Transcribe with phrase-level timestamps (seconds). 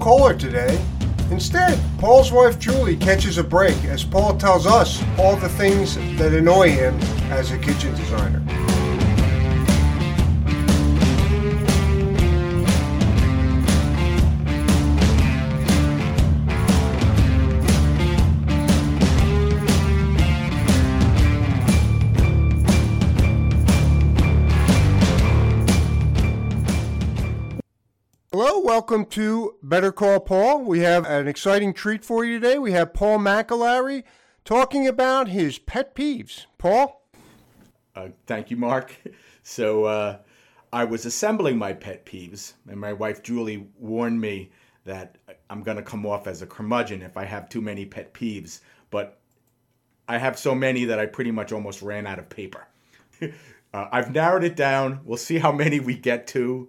[0.00, 0.80] caller today.
[1.30, 6.32] Instead, Paul's wife Julie catches a break as Paul tells us all the things that
[6.32, 6.98] annoy him
[7.30, 8.42] as a kitchen designer.
[28.70, 30.62] Welcome to Better Call Paul.
[30.62, 32.56] We have an exciting treat for you today.
[32.56, 34.04] We have Paul McAlary
[34.44, 36.46] talking about his pet peeves.
[36.56, 37.04] Paul?
[37.96, 38.94] Uh, thank you, Mark.
[39.42, 40.18] So uh,
[40.72, 44.52] I was assembling my pet peeves, and my wife Julie warned me
[44.84, 48.14] that I'm going to come off as a curmudgeon if I have too many pet
[48.14, 48.60] peeves.
[48.90, 49.18] But
[50.06, 52.68] I have so many that I pretty much almost ran out of paper.
[53.22, 53.28] uh,
[53.90, 55.00] I've narrowed it down.
[55.04, 56.68] We'll see how many we get to.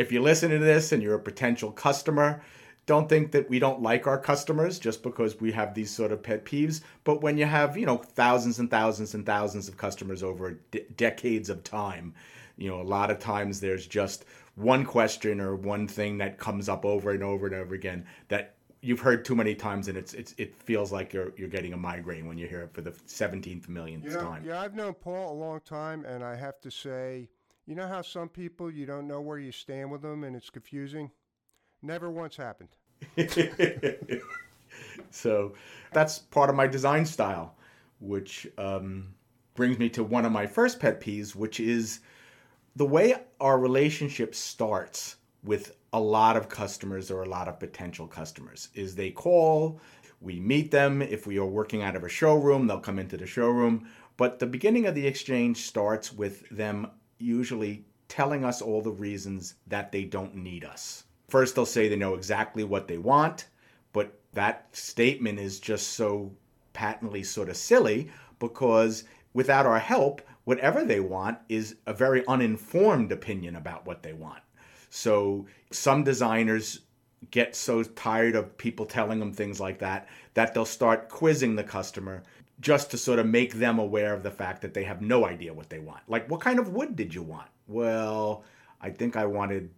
[0.00, 2.42] If you listen to this and you're a potential customer,
[2.86, 6.22] don't think that we don't like our customers just because we have these sort of
[6.22, 6.80] pet peeves.
[7.04, 10.86] But when you have, you know, thousands and thousands and thousands of customers over de-
[10.96, 12.14] decades of time,
[12.56, 16.68] you know, a lot of times there's just one question or one thing that comes
[16.70, 20.14] up over and over and over again that you've heard too many times and it's,
[20.14, 22.90] it's it feels like you're you're getting a migraine when you hear it for the
[22.90, 24.42] 17th millionth You know, time.
[24.46, 27.28] yeah, I've known Paul a long time, and I have to say,
[27.66, 30.50] you know how some people you don't know where you stand with them, and it's
[30.50, 31.10] confusing.
[31.82, 32.70] Never once happened.
[35.10, 35.54] so
[35.92, 37.54] that's part of my design style,
[38.00, 39.14] which um,
[39.54, 42.00] brings me to one of my first pet peeves, which is
[42.76, 48.06] the way our relationship starts with a lot of customers or a lot of potential
[48.06, 49.80] customers is they call
[50.20, 53.26] we meet them if we are working out of a showroom they'll come into the
[53.26, 56.86] showroom but the beginning of the exchange starts with them
[57.20, 61.04] usually telling us all the reasons that they don't need us.
[61.28, 63.46] First they'll say they know exactly what they want
[63.92, 66.32] but that statement is just so
[66.72, 69.04] patently sort of silly because
[69.34, 74.42] without our help whatever they want is a very uninformed opinion about what they want.
[74.88, 76.80] So some designers
[77.30, 81.62] get so tired of people telling them things like that that they'll start quizzing the
[81.62, 82.22] customer
[82.60, 85.52] just to sort of make them aware of the fact that they have no idea
[85.52, 86.00] what they want.
[86.08, 87.48] Like, what kind of wood did you want?
[87.66, 88.44] Well,
[88.80, 89.70] I think I wanted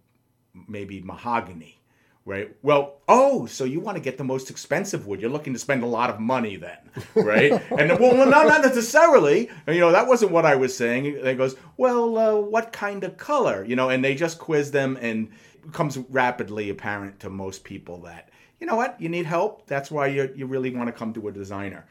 [0.67, 1.79] maybe mahogany,
[2.25, 2.55] right?
[2.61, 5.21] Well, oh, so you want to get the most expensive wood.
[5.21, 6.77] You're looking to spend a lot of money then,
[7.15, 7.53] right?
[7.71, 9.49] and well, no, not necessarily.
[9.67, 11.05] You know, that wasn't what I was saying.
[11.05, 13.63] It goes, well, uh, what kind of color?
[13.63, 18.01] You know, and they just quiz them and it becomes rapidly apparent to most people
[18.01, 18.29] that,
[18.59, 19.67] you know what, you need help.
[19.67, 21.85] That's why you, you really want to come to a designer.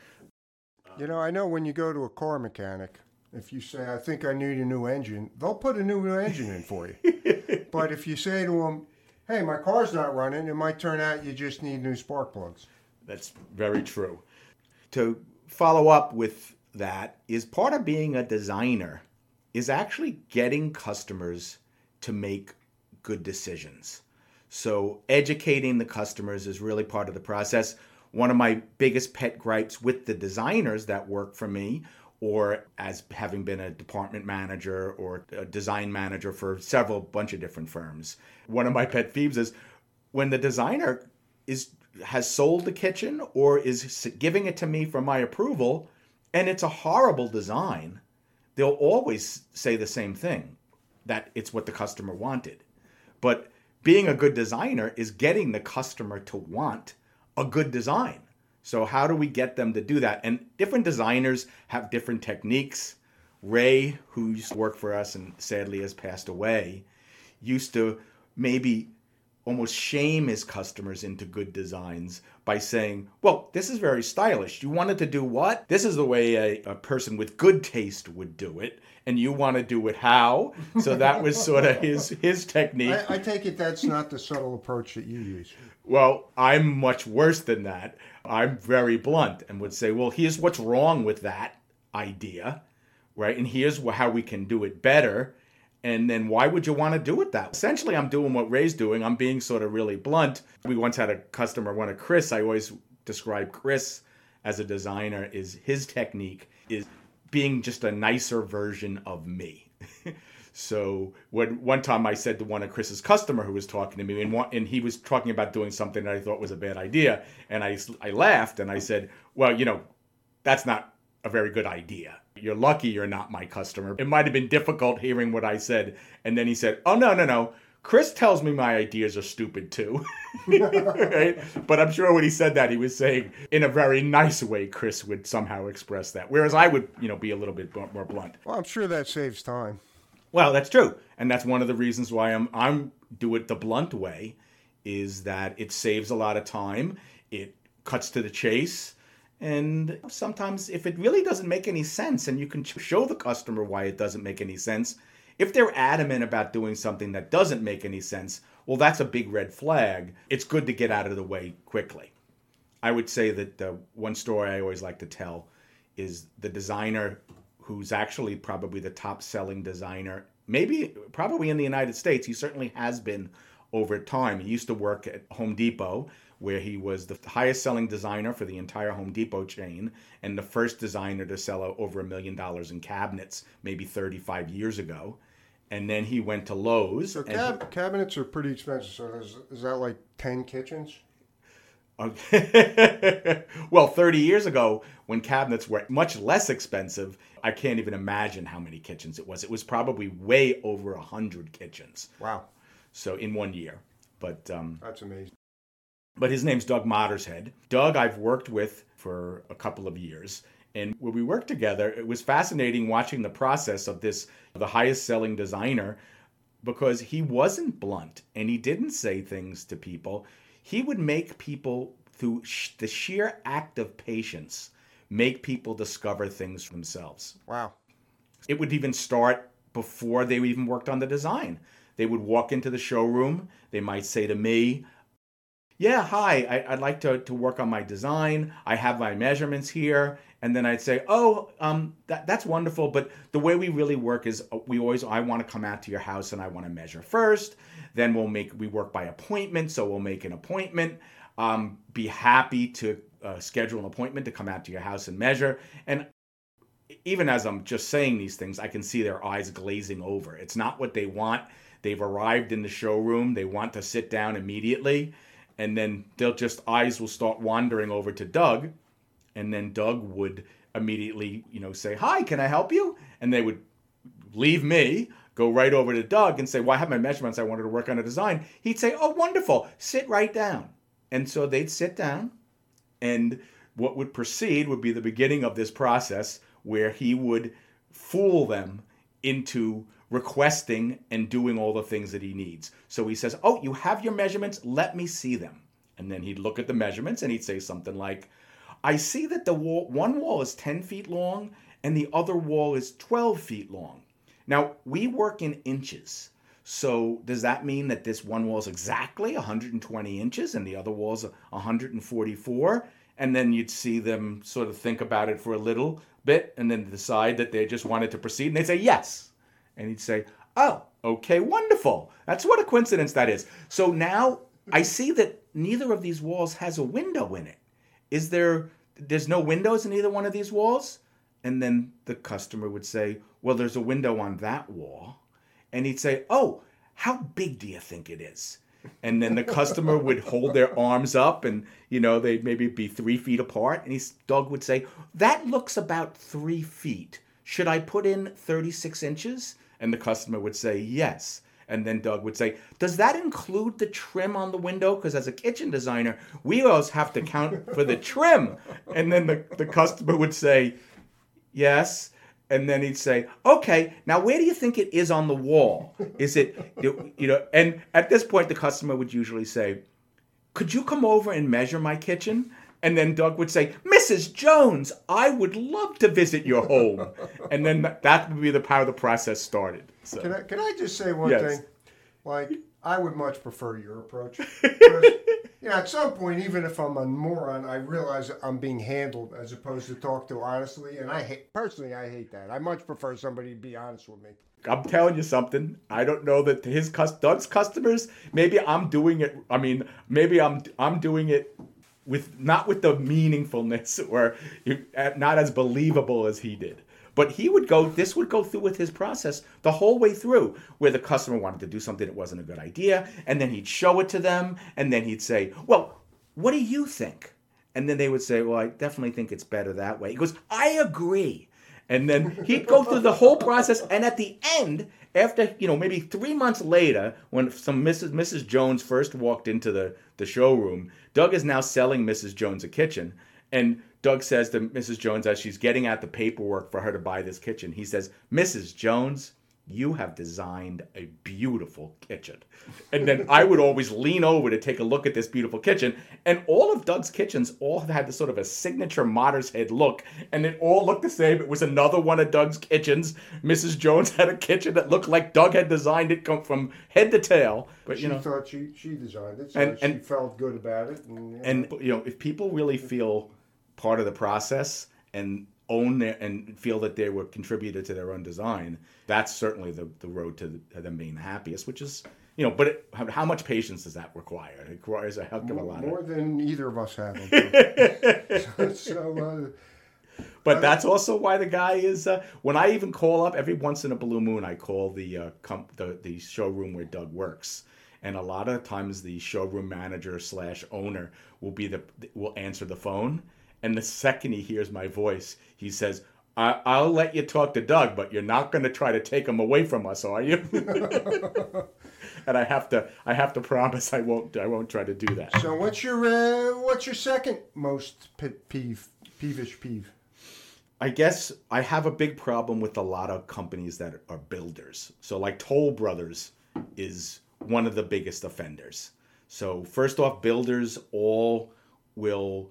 [0.98, 2.98] You know, I know when you go to a car mechanic,
[3.32, 6.50] if you say, I think I need a new engine, they'll put a new engine
[6.50, 7.66] in for you.
[7.70, 8.86] but if you say to them,
[9.26, 12.66] hey, my car's not running, it might turn out you just need new spark plugs.
[13.06, 14.20] That's very true.
[14.92, 19.02] To follow up with that is part of being a designer
[19.54, 21.58] is actually getting customers
[22.02, 22.54] to make
[23.02, 24.02] good decisions.
[24.48, 27.76] So educating the customers is really part of the process.
[28.12, 31.82] One of my biggest pet gripes with the designers that work for me
[32.20, 37.40] or as having been a department manager or a design manager for several bunch of
[37.40, 38.16] different firms.
[38.46, 39.54] One of my pet peeves is
[40.12, 41.10] when the designer
[41.46, 41.70] is
[42.04, 45.90] has sold the kitchen or is giving it to me for my approval
[46.32, 48.00] and it's a horrible design,
[48.54, 50.56] they'll always say the same thing
[51.04, 52.64] that it's what the customer wanted.
[53.20, 53.50] But
[53.82, 56.94] being a good designer is getting the customer to want
[57.36, 58.20] a good design.
[58.62, 60.20] So, how do we get them to do that?
[60.22, 62.96] And different designers have different techniques.
[63.42, 66.84] Ray, who used to work for us and sadly has passed away,
[67.40, 68.00] used to
[68.36, 68.90] maybe
[69.44, 74.62] almost shame his customers into good designs by saying, Well, this is very stylish.
[74.62, 75.68] You wanted to do what?
[75.68, 78.80] This is the way a, a person with good taste would do it.
[79.04, 80.54] And you want to do it how?
[80.80, 82.94] So that was sort of his his technique.
[83.08, 85.52] I, I take it that's not the subtle approach that you use.
[85.84, 87.96] Well, I'm much worse than that.
[88.24, 91.60] I'm very blunt and would say, well, here's what's wrong with that
[91.94, 92.62] idea,
[93.16, 93.36] right?
[93.36, 95.34] And here's how we can do it better.
[95.84, 97.52] And then why would you want to do it that?
[97.52, 99.02] Essentially, I'm doing what Ray's doing.
[99.02, 100.42] I'm being sort of really blunt.
[100.64, 102.30] We once had a customer, one of Chris.
[102.30, 102.72] I always
[103.04, 104.02] describe Chris
[104.44, 105.28] as a designer.
[105.32, 106.86] Is his technique is
[107.30, 109.70] being just a nicer version of me.
[110.52, 114.04] So when one time I said to one of Chris's customer who was talking to
[114.04, 116.56] me, and, one, and he was talking about doing something that I thought was a
[116.56, 119.80] bad idea, and I I laughed and I said, well, you know,
[120.42, 120.94] that's not
[121.24, 122.20] a very good idea.
[122.42, 123.94] You're lucky you're not my customer.
[123.98, 127.14] It might have been difficult hearing what I said, and then he said, oh no
[127.14, 127.52] no no,
[127.82, 130.04] Chris tells me my ideas are stupid too.
[130.46, 131.38] right?
[131.66, 134.66] But I'm sure when he said that, he was saying in a very nice way,
[134.66, 136.30] Chris would somehow express that.
[136.30, 138.36] Whereas I would, you know, be a little bit more blunt.
[138.44, 139.80] Well, I'm sure that saves time.
[140.30, 140.96] Well, that's true.
[141.18, 144.36] And that's one of the reasons why I'm I'm do it the blunt way
[144.84, 146.96] is that it saves a lot of time.
[147.30, 147.54] It
[147.84, 148.94] cuts to the chase.
[149.42, 153.64] And sometimes if it really doesn't make any sense and you can show the customer
[153.64, 154.94] why it doesn't make any sense,
[155.38, 159.32] if they're adamant about doing something that doesn't make any sense, well, that's a big
[159.32, 160.14] red flag.
[160.30, 162.12] It's good to get out of the way quickly.
[162.84, 165.48] I would say that the one story I always like to tell
[165.96, 167.20] is the designer
[167.58, 172.28] who's actually probably the top selling designer, maybe probably in the United States.
[172.28, 173.28] He certainly has been
[173.72, 174.38] over time.
[174.38, 176.08] He used to work at Home Depot,
[176.42, 179.92] where he was the highest selling designer for the entire Home Depot chain
[180.24, 184.80] and the first designer to sell over a million dollars in cabinets, maybe 35 years
[184.80, 185.16] ago.
[185.70, 187.12] And then he went to Lowe's.
[187.12, 188.90] So cab- cabinets are pretty expensive.
[188.90, 190.98] So is, is that like 10 kitchens?
[193.70, 198.58] well, 30 years ago, when cabinets were much less expensive, I can't even imagine how
[198.58, 199.44] many kitchens it was.
[199.44, 202.08] It was probably way over 100 kitchens.
[202.18, 202.46] Wow.
[202.90, 203.78] So in one year.
[204.18, 205.32] But um, that's amazing.
[206.16, 207.52] But his name's Doug Mottershead.
[207.68, 210.42] Doug, I've worked with for a couple of years.
[210.74, 215.04] And when we worked together, it was fascinating watching the process of this, the highest
[215.04, 215.98] selling designer,
[216.64, 220.26] because he wasn't blunt and he didn't say things to people.
[220.62, 224.70] He would make people, through sh- the sheer act of patience,
[225.10, 227.38] make people discover things for themselves.
[227.46, 227.72] Wow.
[228.48, 231.58] It would even start before they even worked on the design.
[231.96, 233.48] They would walk into the showroom.
[233.70, 234.86] They might say to me,
[235.82, 238.52] yeah, hi, I, would like to, to work on my design.
[238.64, 240.20] I have my measurements here.
[240.40, 242.86] And then I'd say, oh, um, that, that's wonderful.
[242.86, 245.82] But the way we really work is uh, we always, I want to come out
[245.82, 247.56] to your house and I want to measure first.
[247.96, 249.72] Then we'll make, we work by appointment.
[249.72, 251.00] So we'll make an appointment.
[251.36, 255.18] Um, be happy to uh, schedule an appointment to come out to your house and
[255.18, 255.58] measure.
[255.88, 256.06] And
[257.04, 260.36] even as I'm just saying these things, I can see their eyes glazing over.
[260.36, 261.42] It's not what they want.
[261.82, 263.34] They've arrived in the showroom.
[263.34, 265.12] They want to sit down immediately.
[265.58, 268.70] And then they'll just, eyes will start wandering over to Doug.
[269.34, 270.44] And then Doug would
[270.74, 272.96] immediately, you know, say, Hi, can I help you?
[273.20, 273.60] And they would
[274.34, 277.38] leave me, go right over to Doug and say, Well, I have my measurements.
[277.38, 278.44] I wanted to work on a design.
[278.60, 279.68] He'd say, Oh, wonderful.
[279.78, 280.68] Sit right down.
[281.10, 282.32] And so they'd sit down.
[283.00, 283.40] And
[283.76, 287.52] what would proceed would be the beginning of this process where he would
[287.90, 288.82] fool them
[289.22, 292.70] into requesting and doing all the things that he needs.
[292.88, 295.60] So he says, Oh, you have your measurements, let me see them.
[295.98, 298.28] And then he'd look at the measurements and he'd say something like,
[298.84, 301.50] I see that the wall, one wall is 10 feet long
[301.82, 304.02] and the other wall is 12 feet long.
[304.46, 306.30] Now, we work in inches.
[306.64, 310.90] So does that mean that this one wall is exactly 120 inches and the other
[310.90, 312.88] wall is 144?
[313.18, 316.70] And then you'd see them sort of think about it for a little bit and
[316.70, 319.31] then decide that they just wanted to proceed and they'd say yes.
[319.76, 320.24] And he'd say,
[320.56, 322.10] Oh, okay, wonderful.
[322.26, 323.46] That's what a coincidence that is.
[323.68, 324.40] So now
[324.70, 327.58] I see that neither of these walls has a window in it.
[328.10, 330.98] Is there, there's no windows in either one of these walls?
[331.44, 335.16] And then the customer would say, Well, there's a window on that wall.
[335.72, 336.62] And he'd say, Oh,
[336.94, 338.58] how big do you think it is?
[339.02, 342.88] And then the customer would hold their arms up and, you know, they'd maybe be
[342.88, 343.84] three feet apart.
[343.84, 347.20] And his dog would say, That looks about three feet.
[347.44, 349.56] Should I put in 36 inches?
[349.82, 351.42] And the customer would say, yes.
[351.68, 354.94] And then Doug would say, Does that include the trim on the window?
[354.94, 358.56] Because as a kitchen designer, we always have to count for the trim.
[358.94, 360.76] And then the, the customer would say,
[361.52, 362.10] Yes.
[362.50, 365.94] And then he'd say, Okay, now where do you think it is on the wall?
[366.18, 369.80] Is it, you know, and at this point, the customer would usually say,
[370.54, 372.52] Could you come over and measure my kitchen?
[372.82, 374.32] And then Doug would say, Mrs.
[374.32, 377.08] Jones, I would love to visit your home.
[377.50, 379.92] and then that would be the how the process started.
[380.02, 380.20] So.
[380.20, 381.42] Can, I, can I just say one yes.
[381.42, 381.64] thing?
[382.24, 384.40] Like, I would much prefer your approach.
[384.62, 385.04] Because,
[385.60, 389.32] you know, at some point, even if I'm a moron, I realize I'm being handled
[389.40, 390.98] as opposed to talk to honestly.
[390.98, 392.50] And I hate, personally, I hate that.
[392.50, 394.30] I much prefer somebody to be honest with me.
[394.64, 395.76] I'm telling you something.
[395.88, 398.08] I don't know that his Doug's customers.
[398.32, 399.36] Maybe I'm doing it.
[399.50, 401.54] I mean, maybe I'm I'm doing it
[402.06, 404.36] with not with the meaningfulness or
[404.96, 406.82] uh, not as believable as he did.
[407.14, 410.56] But he would go, this would go through with his process the whole way through,
[410.78, 413.68] where the customer wanted to do something that wasn't a good idea, and then he'd
[413.68, 416.00] show it to them, and then he'd say, Well,
[416.34, 417.34] what do you think?
[417.74, 420.10] And then they would say, Well, I definitely think it's better that way.
[420.10, 421.48] He goes, I agree.
[421.88, 425.76] And then he'd go through the whole process, and at the end, after you know
[425.76, 428.10] maybe three months later, when some Mrs.
[428.10, 428.46] Mrs.
[428.46, 432.34] Jones first walked into the the showroom, Doug is now selling Mrs.
[432.34, 433.14] Jones a kitchen,
[433.50, 434.98] and Doug says to Mrs.
[434.98, 438.10] Jones as she's getting out the paperwork for her to buy this kitchen, he says,
[438.32, 438.74] "Mrs.
[438.74, 439.32] Jones."
[439.66, 442.42] You have designed a beautiful kitchen.
[442.92, 445.96] And then I would always lean over to take a look at this beautiful kitchen.
[446.26, 450.04] And all of Doug's kitchens all had this sort of a signature Mottershead look.
[450.32, 451.40] And it all looked the same.
[451.40, 453.14] It was another one of Doug's kitchens.
[453.44, 453.78] Mrs.
[453.78, 457.68] Jones had a kitchen that looked like Doug had designed it from head to tail.
[457.84, 460.56] But she you know, thought she, she designed it, so And- she and- felt good
[460.56, 461.04] about it.
[461.06, 463.30] And, know, and you know, if people really feel
[463.76, 468.12] part of the process and own their and feel that they were contributed to their
[468.12, 471.66] own design, that's certainly the, the road to, them being the happiest.
[471.66, 472.02] Which is,
[472.36, 474.62] you know, but it, how, much patience does that require?
[474.62, 475.80] It requires a heck of a lot.
[475.82, 477.16] more Of, than either of us have.
[478.56, 479.52] so, so
[480.18, 482.06] uh, but that's also why the guy is.
[482.06, 485.16] Uh, when I even call up every once in a blue moon, I call the
[485.16, 487.64] uh, comp, the the showroom where Doug works.
[488.04, 491.82] And a lot of times, the showroom manager slash owner will be the
[492.14, 493.22] will answer the phone,
[493.62, 496.02] and the second he hears my voice, he says,
[496.36, 499.28] I, "I'll let you talk to Doug, but you're not going to try to take
[499.28, 500.36] him away from us, are you?"
[502.26, 505.14] and I have to I have to promise I won't I won't try to do
[505.14, 505.40] that.
[505.40, 508.88] so what's your uh, what's your second most pe- peeve
[509.18, 509.90] peevish peeve?
[510.82, 514.92] I guess I have a big problem with a lot of companies that are builders.
[515.00, 516.32] So, like Toll Brothers
[516.76, 518.90] is one of the biggest offenders.
[519.28, 521.52] So, first off, builders all
[521.94, 522.50] will,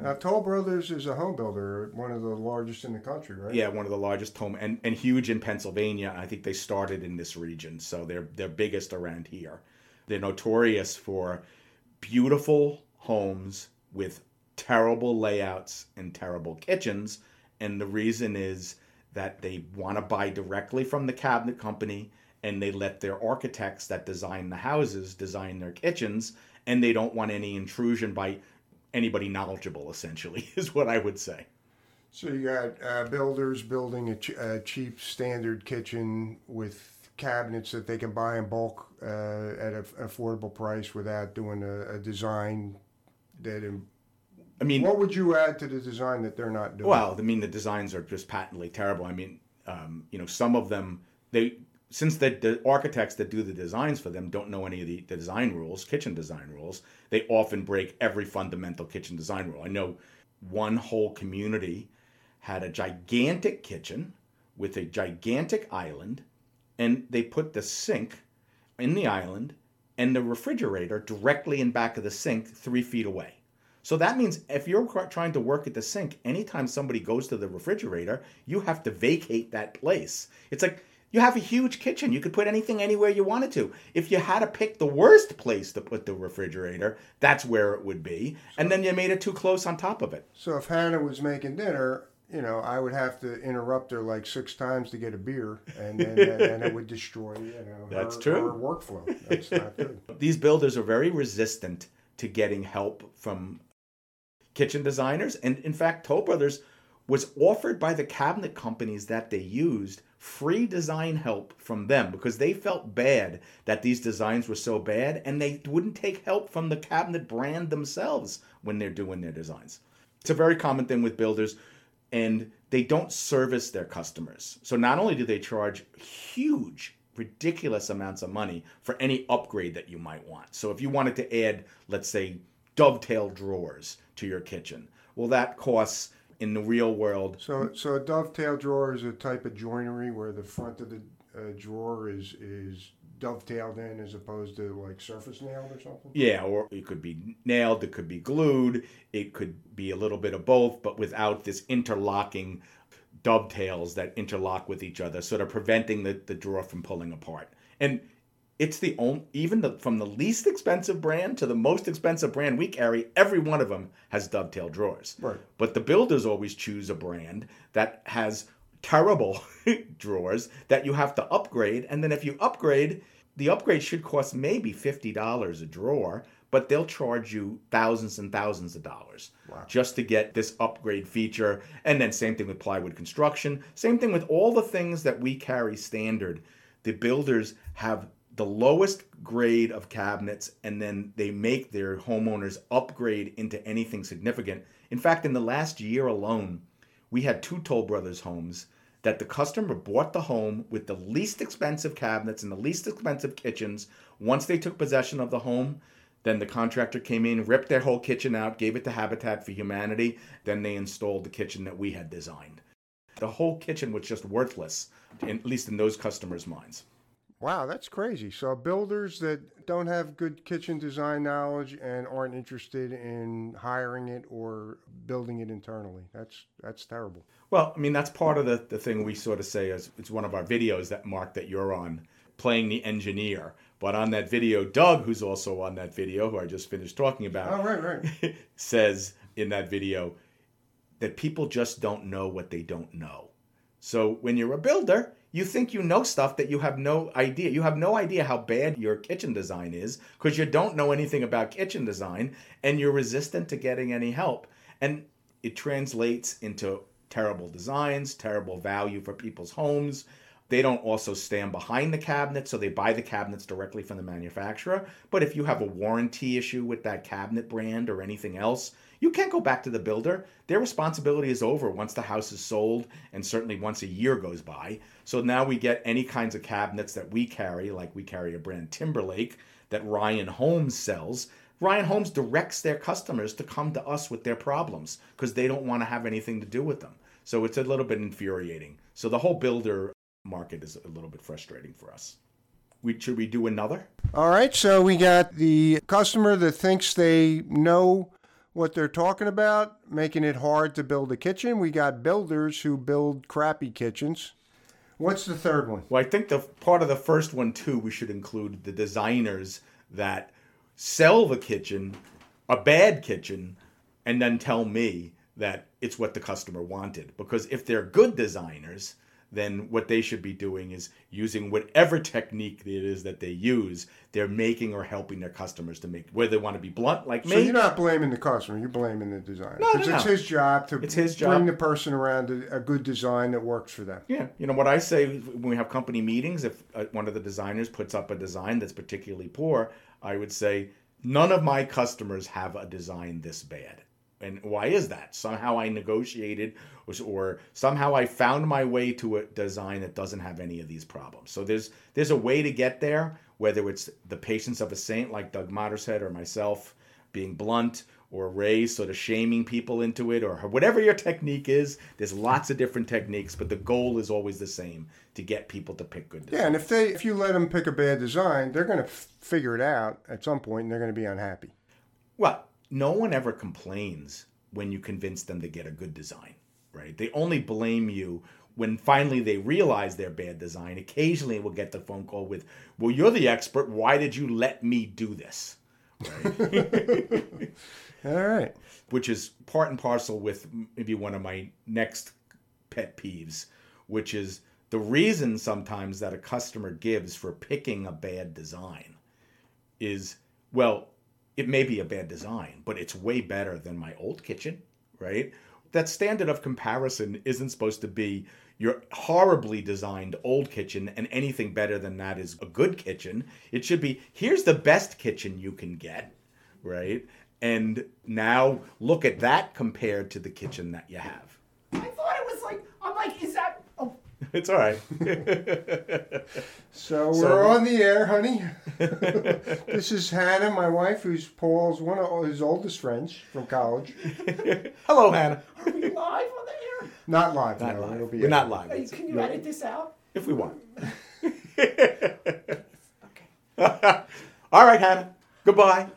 [0.00, 3.54] Uh, Toll Brothers is a home builder, one of the largest in the country, right?
[3.54, 6.14] yeah, one of the largest home and, and huge in Pennsylvania.
[6.16, 9.60] I think they started in this region, so they're they're biggest around here.
[10.06, 11.42] They're notorious for
[12.00, 14.22] beautiful homes with
[14.56, 17.18] terrible layouts and terrible kitchens.
[17.60, 18.76] And the reason is
[19.12, 22.10] that they want to buy directly from the cabinet company
[22.42, 26.32] and they let their architects that design the houses design their kitchens
[26.66, 28.38] and they don't want any intrusion by
[28.94, 31.46] anybody knowledgeable essentially is what i would say
[32.10, 36.76] So you got uh, builders building a, ch- a cheap standard kitchen with
[37.16, 39.06] cabinets that they can buy in bulk uh,
[39.66, 42.76] at an affordable price without doing a, a design
[43.40, 43.64] that.
[43.64, 43.86] Im-
[44.60, 46.88] i mean what would you add to the design that they're not doing?
[46.90, 49.06] Well, I mean, the designs are just patently terrible.
[49.06, 51.54] I mean, um, you know, some of them they
[51.92, 55.04] since the, the architects that do the designs for them don't know any of the,
[55.08, 56.82] the design rules, kitchen design rules.
[57.10, 59.62] They often break every fundamental kitchen design rule.
[59.62, 59.98] I know
[60.48, 61.90] one whole community
[62.38, 64.14] had a gigantic kitchen
[64.56, 66.22] with a gigantic island,
[66.78, 68.22] and they put the sink
[68.78, 69.54] in the island
[69.98, 73.34] and the refrigerator directly in back of the sink, three feet away.
[73.82, 77.36] So that means if you're trying to work at the sink, anytime somebody goes to
[77.36, 80.28] the refrigerator, you have to vacate that place.
[80.50, 82.12] It's like you have a huge kitchen.
[82.12, 83.72] You could put anything anywhere you wanted to.
[83.94, 87.84] If you had to pick the worst place to put the refrigerator, that's where it
[87.84, 88.36] would be.
[88.58, 90.26] And then you made it too close on top of it.
[90.32, 94.24] So if Hannah was making dinner, you know, I would have to interrupt her like
[94.26, 97.86] six times to get a beer, and then and, and it would destroy, you know,
[97.90, 98.46] That's her, true.
[98.46, 99.28] her workflow.
[99.28, 100.00] That's not good.
[100.18, 103.60] These builders are very resistant to getting help from
[104.54, 105.34] kitchen designers.
[105.36, 106.60] And in fact, Toll Brothers
[107.06, 112.38] was offered by the cabinet companies that they used free design help from them because
[112.38, 116.68] they felt bad that these designs were so bad and they wouldn't take help from
[116.68, 119.80] the cabinet brand themselves when they're doing their designs.
[120.20, 121.56] It's a very common thing with builders
[122.12, 124.60] and they don't service their customers.
[124.62, 129.88] So not only do they charge huge ridiculous amounts of money for any upgrade that
[129.88, 130.54] you might want.
[130.54, 132.36] So if you wanted to add, let's say,
[132.76, 136.10] dovetail drawers to your kitchen, well, that costs
[136.40, 137.36] in the real world.
[137.40, 141.00] So, so a dovetail drawer is a type of joinery where the front of the
[141.36, 146.10] uh, drawer is is dovetailed in as opposed to like surface nailed or something.
[146.12, 150.18] Yeah, or it could be nailed, it could be glued, it could be a little
[150.18, 152.62] bit of both, but without this interlocking
[153.22, 157.48] dovetails that interlock with each other, sort of preventing the, the drawer from pulling apart.
[157.78, 158.00] And
[158.62, 162.56] it's the only, even the, from the least expensive brand to the most expensive brand
[162.56, 165.16] we carry, every one of them has dovetail drawers.
[165.20, 165.36] Right.
[165.58, 168.46] But the builders always choose a brand that has
[168.80, 169.42] terrible
[169.98, 171.86] drawers that you have to upgrade.
[171.90, 173.02] And then if you upgrade,
[173.36, 178.76] the upgrade should cost maybe $50 a drawer, but they'll charge you thousands and thousands
[178.76, 179.64] of dollars Wow.
[179.66, 181.62] just to get this upgrade feature.
[181.84, 183.64] And then same thing with plywood construction.
[183.74, 186.42] Same thing with all the things that we carry standard.
[186.84, 193.34] The builders have the lowest grade of cabinets and then they make their homeowners upgrade
[193.36, 194.64] into anything significant.
[194.90, 196.62] In fact, in the last year alone,
[197.10, 198.66] we had two Toll Brothers homes
[199.02, 203.36] that the customer bought the home with the least expensive cabinets and the least expensive
[203.36, 203.88] kitchens.
[204.18, 205.80] Once they took possession of the home,
[206.22, 209.50] then the contractor came in, ripped their whole kitchen out, gave it to Habitat for
[209.50, 210.18] Humanity.
[210.44, 212.62] Then they installed the kitchen that we had designed.
[213.16, 214.88] The whole kitchen was just worthless,
[215.22, 216.84] at least in those customers' minds.
[217.42, 218.30] Wow, that's crazy.
[218.30, 224.24] So builders that don't have good kitchen design knowledge and aren't interested in hiring it
[224.30, 226.04] or building it internally.
[226.14, 227.26] That's that's terrible.
[227.50, 230.08] Well, I mean that's part of the, the thing we sort of say is it's
[230.08, 232.06] one of our videos that Mark that you're on,
[232.36, 233.54] playing the engineer.
[233.80, 237.26] But on that video, Doug, who's also on that video, who I just finished talking
[237.26, 237.82] about, oh, right,
[238.22, 238.36] right.
[238.54, 240.14] says in that video
[241.00, 243.30] that people just don't know what they don't know.
[243.80, 247.50] So when you're a builder, you think you know stuff that you have no idea.
[247.50, 251.22] You have no idea how bad your kitchen design is because you don't know anything
[251.22, 254.46] about kitchen design and you're resistant to getting any help.
[254.82, 255.04] And
[255.42, 260.04] it translates into terrible designs, terrible value for people's homes.
[260.50, 264.02] They don't also stand behind the cabinet, so they buy the cabinets directly from the
[264.02, 264.86] manufacturer.
[265.10, 269.10] But if you have a warranty issue with that cabinet brand or anything else, you
[269.10, 270.26] can't go back to the builder.
[270.46, 274.40] Their responsibility is over once the house is sold, and certainly once a year goes
[274.40, 274.78] by.
[275.04, 278.38] So now we get any kinds of cabinets that we carry, like we carry a
[278.38, 279.38] brand Timberlake
[279.70, 281.26] that Ryan Homes sells.
[281.58, 285.66] Ryan Homes directs their customers to come to us with their problems because they don't
[285.66, 286.94] want to have anything to do with them.
[287.24, 288.78] So it's a little bit infuriating.
[288.94, 289.92] So the whole builder
[290.24, 292.18] market is a little bit frustrating for us.
[292.82, 293.84] We, should we do another?
[294.14, 294.54] All right.
[294.54, 298.12] So we got the customer that thinks they know
[298.52, 301.58] what they're talking about, making it hard to build a kitchen.
[301.58, 304.32] We got builders who build crappy kitchens.
[304.98, 305.82] What's the third one?
[305.88, 309.62] Well, I think the part of the first one too, we should include the designers
[309.90, 310.30] that
[310.76, 311.96] sell the kitchen,
[312.48, 313.56] a bad kitchen,
[314.06, 317.16] and then tell me that it's what the customer wanted.
[317.16, 318.94] Because if they're good designers,
[319.32, 323.86] then what they should be doing is using whatever technique it is that they use.
[324.12, 327.24] They're making or helping their customers to make whether they want to be blunt like
[327.26, 327.42] So me.
[327.44, 329.56] you're not blaming the customer, you're blaming the designer.
[329.58, 330.10] No, no, Because it's no.
[330.10, 333.72] his job to It's his bring the person around a, a good design that works
[333.72, 334.02] for them.
[334.08, 336.44] Yeah, you know what I say when we have company meetings.
[336.44, 340.30] If uh, one of the designers puts up a design that's particularly poor, I would
[340.30, 340.70] say
[341.02, 343.82] none of my customers have a design this bad.
[344.22, 345.14] And why is that?
[345.14, 346.54] Somehow I negotiated,
[347.04, 350.84] or, somehow I found my way to a design that doesn't have any of these
[350.84, 351.30] problems.
[351.30, 355.10] So there's there's a way to get there, whether it's the patience of a saint
[355.10, 356.74] like Doug Mottershead or myself
[357.12, 361.78] being blunt, or Ray sort of shaming people into it, or whatever your technique is.
[361.96, 365.74] There's lots of different techniques, but the goal is always the same: to get people
[365.74, 366.28] to pick good.
[366.30, 368.84] Yeah, and if they if you let them pick a bad design, they're going to
[368.84, 371.52] f- figure it out at some point, and they're going to be unhappy.
[372.18, 376.34] Well, no one ever complains when you convince them to get a good design,
[376.72, 376.96] right?
[376.96, 378.22] They only blame you
[378.54, 380.78] when finally they realize their bad design.
[380.78, 382.46] Occasionally we'll get the phone call with,
[382.78, 383.68] Well, you're the expert.
[383.68, 385.56] Why did you let me do this?
[388.04, 388.56] All right.
[388.88, 392.12] Which is part and parcel with maybe one of my next
[392.70, 393.46] pet peeves,
[393.86, 398.96] which is the reason sometimes that a customer gives for picking a bad design
[399.78, 400.16] is,
[400.54, 400.88] well,
[401.36, 404.62] it may be a bad design, but it's way better than my old kitchen,
[404.98, 405.32] right?
[405.72, 408.26] That standard of comparison isn't supposed to be
[408.58, 413.24] your horribly designed old kitchen and anything better than that is a good kitchen.
[413.50, 416.14] It should be here's the best kitchen you can get,
[416.62, 417.04] right?
[417.40, 421.36] And now look at that compared to the kitchen that you have.
[421.72, 423.62] I thought it was like I'm like, is that?
[423.78, 423.96] Oh,
[424.34, 424.78] It's all right.
[426.72, 428.42] So we're So- on the air, honey.
[428.78, 433.92] this is Hannah, my wife, who's Paul's one of his oldest friends from college.
[434.86, 435.42] Hello, Hannah.
[435.66, 436.90] are we live on the air?
[437.06, 437.80] Not live, Not no.
[437.82, 437.94] live.
[437.96, 438.70] It'll be We're not live.
[438.70, 439.96] Hey, can you edit this out?
[440.14, 440.58] if we want.
[441.62, 442.56] Okay.
[443.58, 445.14] All right, Hannah.
[445.44, 445.88] Goodbye.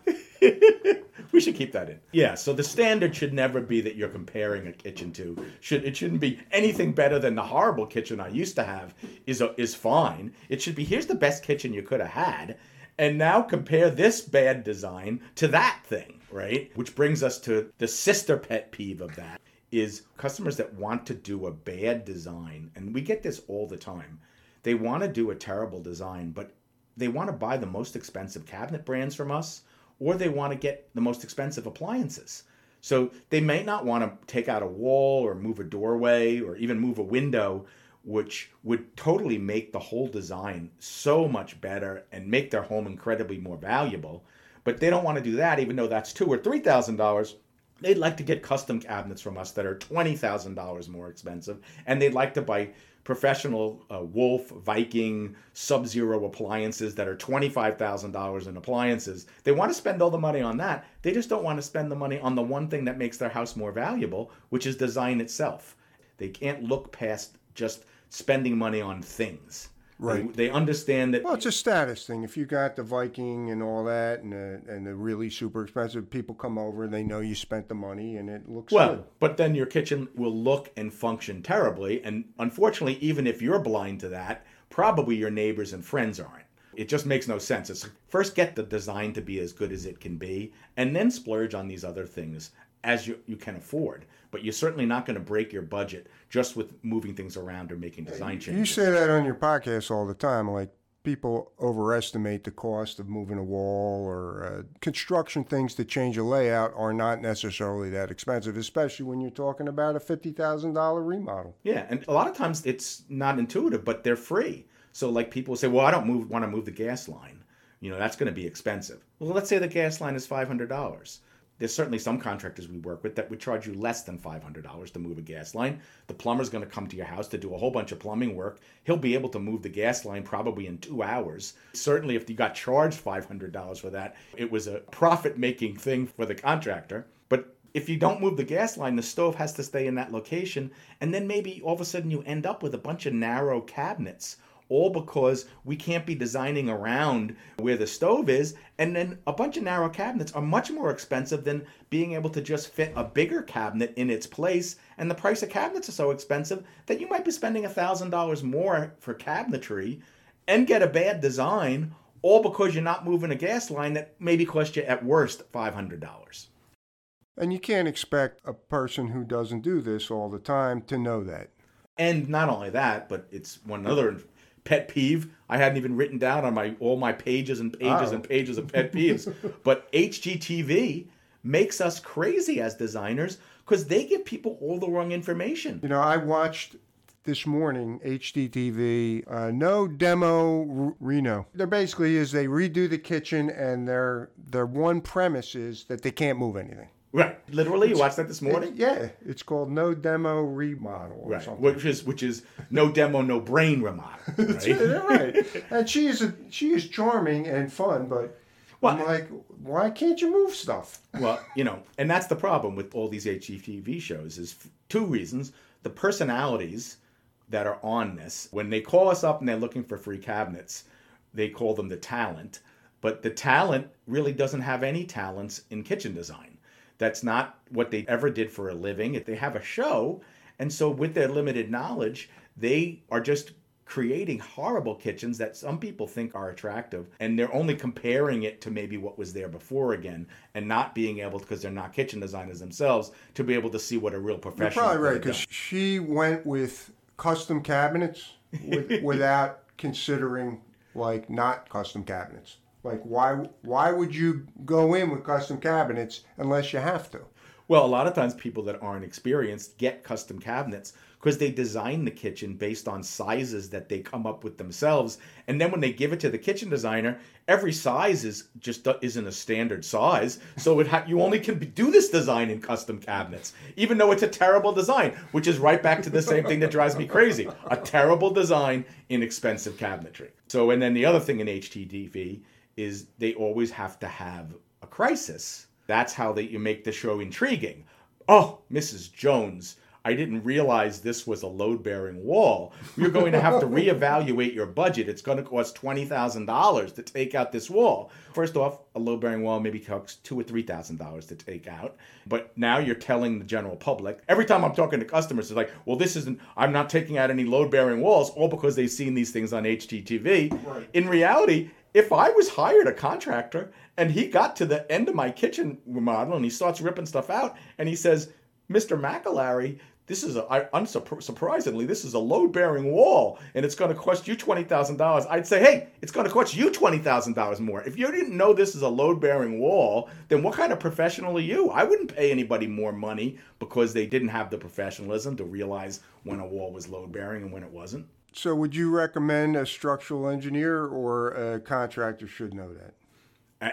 [1.31, 1.99] we should keep that in.
[2.12, 2.36] Yeah.
[2.36, 5.45] So the standard should never be that you're comparing a kitchen to.
[5.60, 8.93] Should it shouldn't be anything better than the horrible kitchen I used to have
[9.25, 10.34] is a, is fine.
[10.49, 12.58] It should be here's the best kitchen you could have had,
[12.97, 16.71] and now compare this bad design to that thing, right?
[16.75, 21.13] Which brings us to the sister pet peeve of that is customers that want to
[21.13, 24.19] do a bad design, and we get this all the time.
[24.63, 26.51] They want to do a terrible design, but
[26.97, 29.63] they want to buy the most expensive cabinet brands from us
[29.99, 32.43] or they want to get the most expensive appliances.
[32.81, 36.55] So they may not want to take out a wall or move a doorway or
[36.58, 37.65] even move a window,
[38.03, 43.39] which would totally make the whole design so much better and make their home incredibly
[43.39, 44.23] more valuable.
[44.63, 47.36] But they don't want to do that, even though that's two or three thousand dollars.
[47.81, 51.60] They'd like to get custom cabinets from us that are twenty thousand dollars more expensive,
[51.88, 52.69] and they'd like to buy
[53.06, 59.28] professional uh, Wolf, Viking, Sub Zero appliances that are $25,000 in appliances.
[59.44, 60.86] They want to spend all the money on that.
[61.04, 63.30] They just don't want to spend the money on the one thing that makes their
[63.30, 65.78] house more valuable, which is design itself.
[66.18, 69.70] They can't look past just spending money on things.
[69.97, 70.27] Right.
[70.34, 71.23] They, they understand that.
[71.23, 72.23] Well, it's a status thing.
[72.23, 76.10] If you got the Viking and all that, and the, and the really super expensive,
[76.10, 79.03] people come over, they know you spent the money, and it looks Well, good.
[79.19, 82.03] but then your kitchen will look and function terribly.
[82.03, 86.43] And unfortunately, even if you're blind to that, probably your neighbors and friends aren't.
[86.75, 87.69] It just makes no sense.
[87.69, 91.10] It's first get the design to be as good as it can be, and then
[91.10, 92.51] splurge on these other things
[92.84, 94.05] as you, you can afford.
[94.36, 97.78] But you're certainly not going to break your budget just with moving things around or
[97.78, 98.58] making design changes.
[98.58, 103.08] You say that on your podcast all the time, like people overestimate the cost of
[103.08, 108.12] moving a wall or uh, construction things to change a layout are not necessarily that
[108.12, 111.56] expensive, especially when you're talking about a fifty thousand dollar remodel.
[111.63, 114.65] Yeah, and a lot of times it's not intuitive, but they're free.
[114.91, 117.41] So like people say, well, I don't move want to move the gas line.
[117.80, 119.06] You know, that's going to be expensive.
[119.19, 121.21] Well, let's say the gas line is five hundred dollars.
[121.58, 125.00] There's certainly some contractors we work with that would charge you less than $500 to
[125.00, 125.80] move a gas line.
[126.08, 128.36] The plumber's going to come to your house to do a whole bunch of plumbing
[128.36, 128.60] work.
[128.84, 131.54] He'll be able to move the gas line probably in two hours.
[131.72, 136.26] Certainly, if you got charged $500 for that, it was a profit making thing for
[136.26, 137.08] the contractor.
[137.30, 140.12] But if you don't move the gas line, the stove has to stay in that
[140.12, 140.72] location.
[141.00, 143.62] And then maybe all of a sudden you end up with a bunch of narrow
[143.62, 144.38] cabinets
[144.69, 148.56] all because we can't be designing around where the stove is.
[148.78, 152.41] And then a bunch of narrow cabinets are much more expensive than being able to
[152.41, 154.78] just fit a bigger cabinet in its place.
[154.97, 158.93] And the price of cabinets are so expensive that you might be spending $1,000 more
[158.99, 160.01] for cabinetry
[160.47, 164.45] and get a bad design, all because you're not moving a gas line that maybe
[164.45, 166.47] cost you at worst $500.
[167.38, 171.23] And you can't expect a person who doesn't do this all the time to know
[171.23, 171.49] that.
[171.97, 174.17] And not only that, but it's one other
[174.65, 178.15] pet peeve I hadn't even written down on my all my pages and pages Oh.
[178.15, 179.32] and pages of pet peeves.
[179.63, 181.06] but HGTV
[181.43, 185.80] makes us crazy as designers because they give people all the wrong information.
[185.84, 186.75] You know, I watched
[187.25, 191.45] this morning HGTV, uh, no demo R- Reno.
[191.54, 196.12] There basically is they redo the kitchen, and their their one premise is that they
[196.12, 196.89] can't move anything.
[197.15, 197.38] Right.
[197.54, 198.73] Literally, you watched that this It- morning?
[198.75, 201.41] yeah, it's called no demo remodel or Right.
[201.43, 201.63] something.
[201.63, 204.19] Which is which is no demo, no brain remodel.
[204.38, 205.10] Right?
[205.10, 205.63] Right.
[205.71, 208.38] And she is a, she is charming and fun, but
[208.84, 209.30] I'm like,
[209.63, 210.99] why can't you move stuff?
[211.19, 214.56] well, you know, and that's the problem with all these HGTV shows is
[214.89, 215.54] two reasons.
[215.84, 216.97] The personalities
[217.49, 220.84] that are on this, when they call us up and they're looking for free cabinets,
[221.34, 222.60] they call them the talent.
[223.01, 226.55] But the talent really doesn't have any talents in kitchen design.
[226.97, 229.15] That's not what they ever did for a living.
[229.15, 230.21] If they have a show,
[230.60, 233.51] and so with their limited knowledge, they are just
[233.86, 238.71] creating horrible kitchens that some people think are attractive and they're only comparing it to
[238.71, 242.60] maybe what was there before again and not being able because they're not kitchen designers
[242.60, 245.99] themselves to be able to see what a real You're professional probably right because she
[245.99, 250.62] went with custom cabinets with, without considering
[250.95, 252.58] like not custom cabinets.
[252.86, 257.21] Like why why would you go in with custom cabinets unless you have to?
[257.67, 262.06] Well, a lot of times people that aren't experienced get custom cabinets because they design
[262.06, 265.17] the kitchen based on sizes that they come up with themselves,
[265.48, 267.17] and then when they give it to the kitchen designer,
[267.48, 270.38] every size is just isn't a standard size.
[270.58, 274.21] So it ha- you only can do this design in custom cabinets, even though it's
[274.21, 277.48] a terrible design, which is right back to the same thing that drives me crazy:
[277.71, 280.30] a terrible design in expensive cabinetry.
[280.50, 282.41] So, and then the other thing in HGTV
[282.77, 285.67] is they always have to have a crisis.
[285.88, 287.85] That's how they, you make the show intriguing.
[288.27, 289.13] Oh, Mrs.
[289.13, 292.73] Jones, I didn't realize this was a load bearing wall.
[292.95, 295.09] You're going to have to reevaluate your budget.
[295.09, 298.11] It's going to cost $20,000 to take out this wall.
[298.33, 301.97] First off, a load bearing wall maybe costs two or $3,000 to take out.
[302.27, 304.21] But now you're telling the general public.
[304.29, 307.31] Every time I'm talking to customers, it's like, well, this isn't, I'm not taking out
[307.31, 310.67] any load bearing walls, all because they've seen these things on HGTV.
[310.67, 310.88] Right.
[310.93, 315.15] In reality, if I was hired a contractor and he got to the end of
[315.15, 318.34] my kitchen remodel and he starts ripping stuff out and he says,
[318.69, 318.99] Mr.
[318.99, 323.93] McAlary, this is a, I, unsurprisingly, this is a load bearing wall and it's going
[323.93, 325.27] to cost you $20,000.
[325.29, 327.81] I'd say, hey, it's going to cost you $20,000 more.
[327.84, 331.38] If you didn't know this is a load bearing wall, then what kind of professional
[331.38, 331.69] are you?
[331.69, 336.41] I wouldn't pay anybody more money because they didn't have the professionalism to realize when
[336.41, 338.05] a wall was load bearing and when it wasn't.
[338.36, 342.93] So would you recommend a structural engineer or a contractor should know that?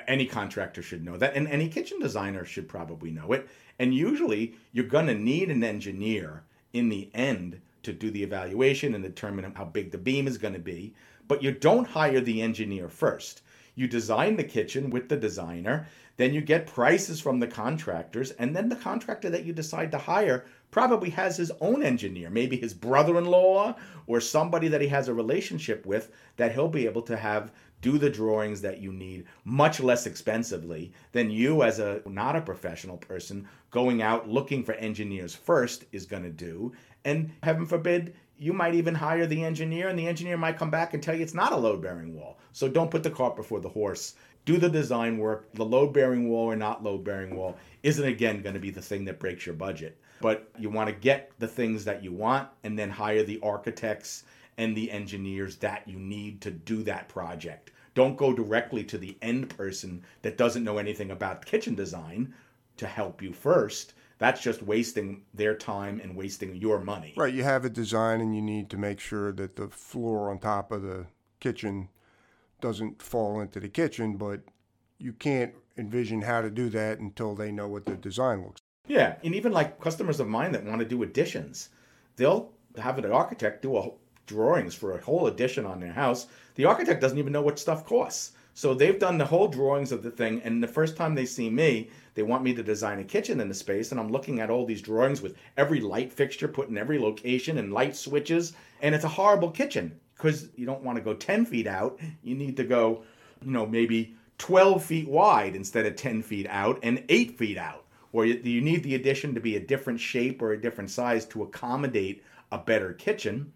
[0.09, 3.49] Any contractor should know that and any kitchen designer should probably know it
[3.81, 8.95] and usually you're going to need an engineer in the end to do the evaluation
[8.95, 10.95] and determine how big the beam is going to be.
[11.27, 13.43] But you don't hire the engineer first.
[13.75, 18.55] You design the kitchen with the designer, then you get prices from the contractors, and
[18.55, 22.75] then the contractor that you decide to hire probably has his own engineer, maybe his
[22.75, 27.03] brother in law or somebody that he has a relationship with that he'll be able
[27.03, 32.01] to have do the drawings that you need much less expensively than you as a
[32.07, 36.73] not a professional person going out looking for engineers first is going to do.
[37.05, 40.95] And heaven forbid you might even hire the engineer and the engineer might come back
[40.95, 42.39] and tell you it's not a load bearing wall.
[42.53, 44.15] So don't put the cart before the horse.
[44.45, 45.53] Do the design work.
[45.53, 48.81] The load bearing wall or not load bearing wall isn't again going to be the
[48.81, 52.49] thing that breaks your budget but you want to get the things that you want
[52.63, 54.23] and then hire the architects
[54.57, 57.73] and the engineers that you need to do that project.
[57.95, 62.33] Don't go directly to the end person that doesn't know anything about kitchen design
[62.77, 63.95] to help you first.
[64.19, 67.15] That's just wasting their time and wasting your money.
[67.17, 70.39] Right, you have a design and you need to make sure that the floor on
[70.39, 71.07] top of the
[71.41, 71.89] kitchen
[72.61, 74.43] doesn't fall into the kitchen, but
[74.99, 79.17] you can't envision how to do that until they know what the design looks Yeah,
[79.23, 81.69] and even like customers of mine that want to do additions,
[82.17, 83.91] they'll have an architect do a
[84.27, 86.27] drawings for a whole addition on their house.
[86.55, 88.33] The architect doesn't even know what stuff costs.
[88.55, 91.49] So they've done the whole drawings of the thing, and the first time they see
[91.49, 94.51] me, they want me to design a kitchen in the space, and I'm looking at
[94.51, 98.95] all these drawings with every light fixture put in every location and light switches, and
[98.95, 101.99] it's a horrible kitchen because you don't want to go 10 feet out.
[102.23, 103.05] You need to go,
[103.43, 107.82] you know, maybe 12 feet wide instead of 10 feet out and 8 feet out.
[108.13, 111.25] Or you, you need the addition to be a different shape or a different size
[111.27, 113.53] to accommodate a better kitchen.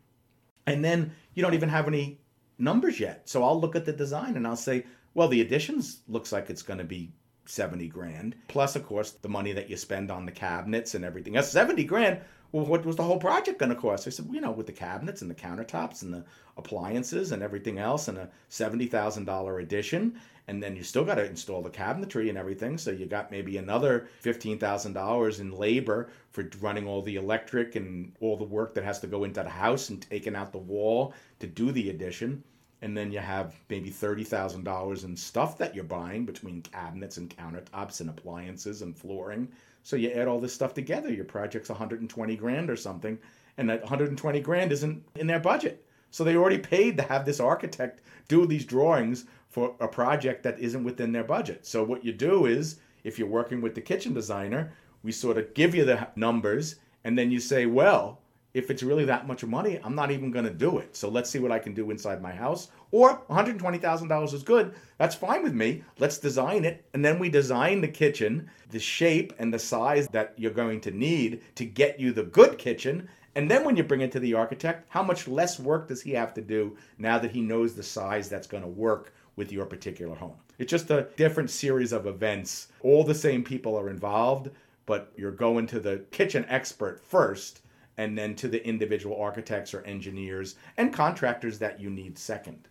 [0.66, 2.20] And then you don't even have any
[2.58, 3.28] numbers yet.
[3.28, 6.62] So I'll look at the design and I'll say, well, the additions looks like it's
[6.62, 7.12] going to be
[7.46, 8.34] 70 grand.
[8.48, 11.32] Plus, of course, the money that you spend on the cabinets and everything.
[11.32, 12.20] That's 70 grand.
[12.52, 14.06] Well, what was the whole project going to cost?
[14.06, 16.24] I said, you know, with the cabinets and the countertops and the
[16.56, 20.18] appliances and everything else, and a $70,000 addition.
[20.48, 22.78] And then you still got to install the cabinetry and everything.
[22.78, 28.36] So you got maybe another $15,000 in labor for running all the electric and all
[28.36, 31.46] the work that has to go into the house and taking out the wall to
[31.48, 32.44] do the addition.
[32.82, 38.00] And then you have maybe $30,000 in stuff that you're buying between cabinets and countertops
[38.00, 39.48] and appliances and flooring.
[39.86, 43.16] So you add all this stuff together, your project's 120 grand or something,
[43.56, 45.86] and that 120 grand isn't in their budget.
[46.10, 50.58] So they already paid to have this architect do these drawings for a project that
[50.58, 51.64] isn't within their budget.
[51.64, 54.72] So what you do is, if you're working with the kitchen designer,
[55.04, 58.22] we sort of give you the numbers, and then you say, well,
[58.56, 60.96] if it's really that much money, I'm not even going to do it.
[60.96, 62.68] So let's see what I can do inside my house.
[62.90, 64.74] Or $120,000 is good.
[64.96, 65.84] That's fine with me.
[65.98, 66.82] Let's design it.
[66.94, 70.90] And then we design the kitchen, the shape and the size that you're going to
[70.90, 73.10] need to get you the good kitchen.
[73.34, 76.12] And then when you bring it to the architect, how much less work does he
[76.12, 79.66] have to do now that he knows the size that's going to work with your
[79.66, 80.36] particular home?
[80.58, 82.68] It's just a different series of events.
[82.80, 84.48] All the same people are involved,
[84.86, 87.60] but you're going to the kitchen expert first
[87.98, 92.68] and then to the individual architects or engineers and contractors that you need second.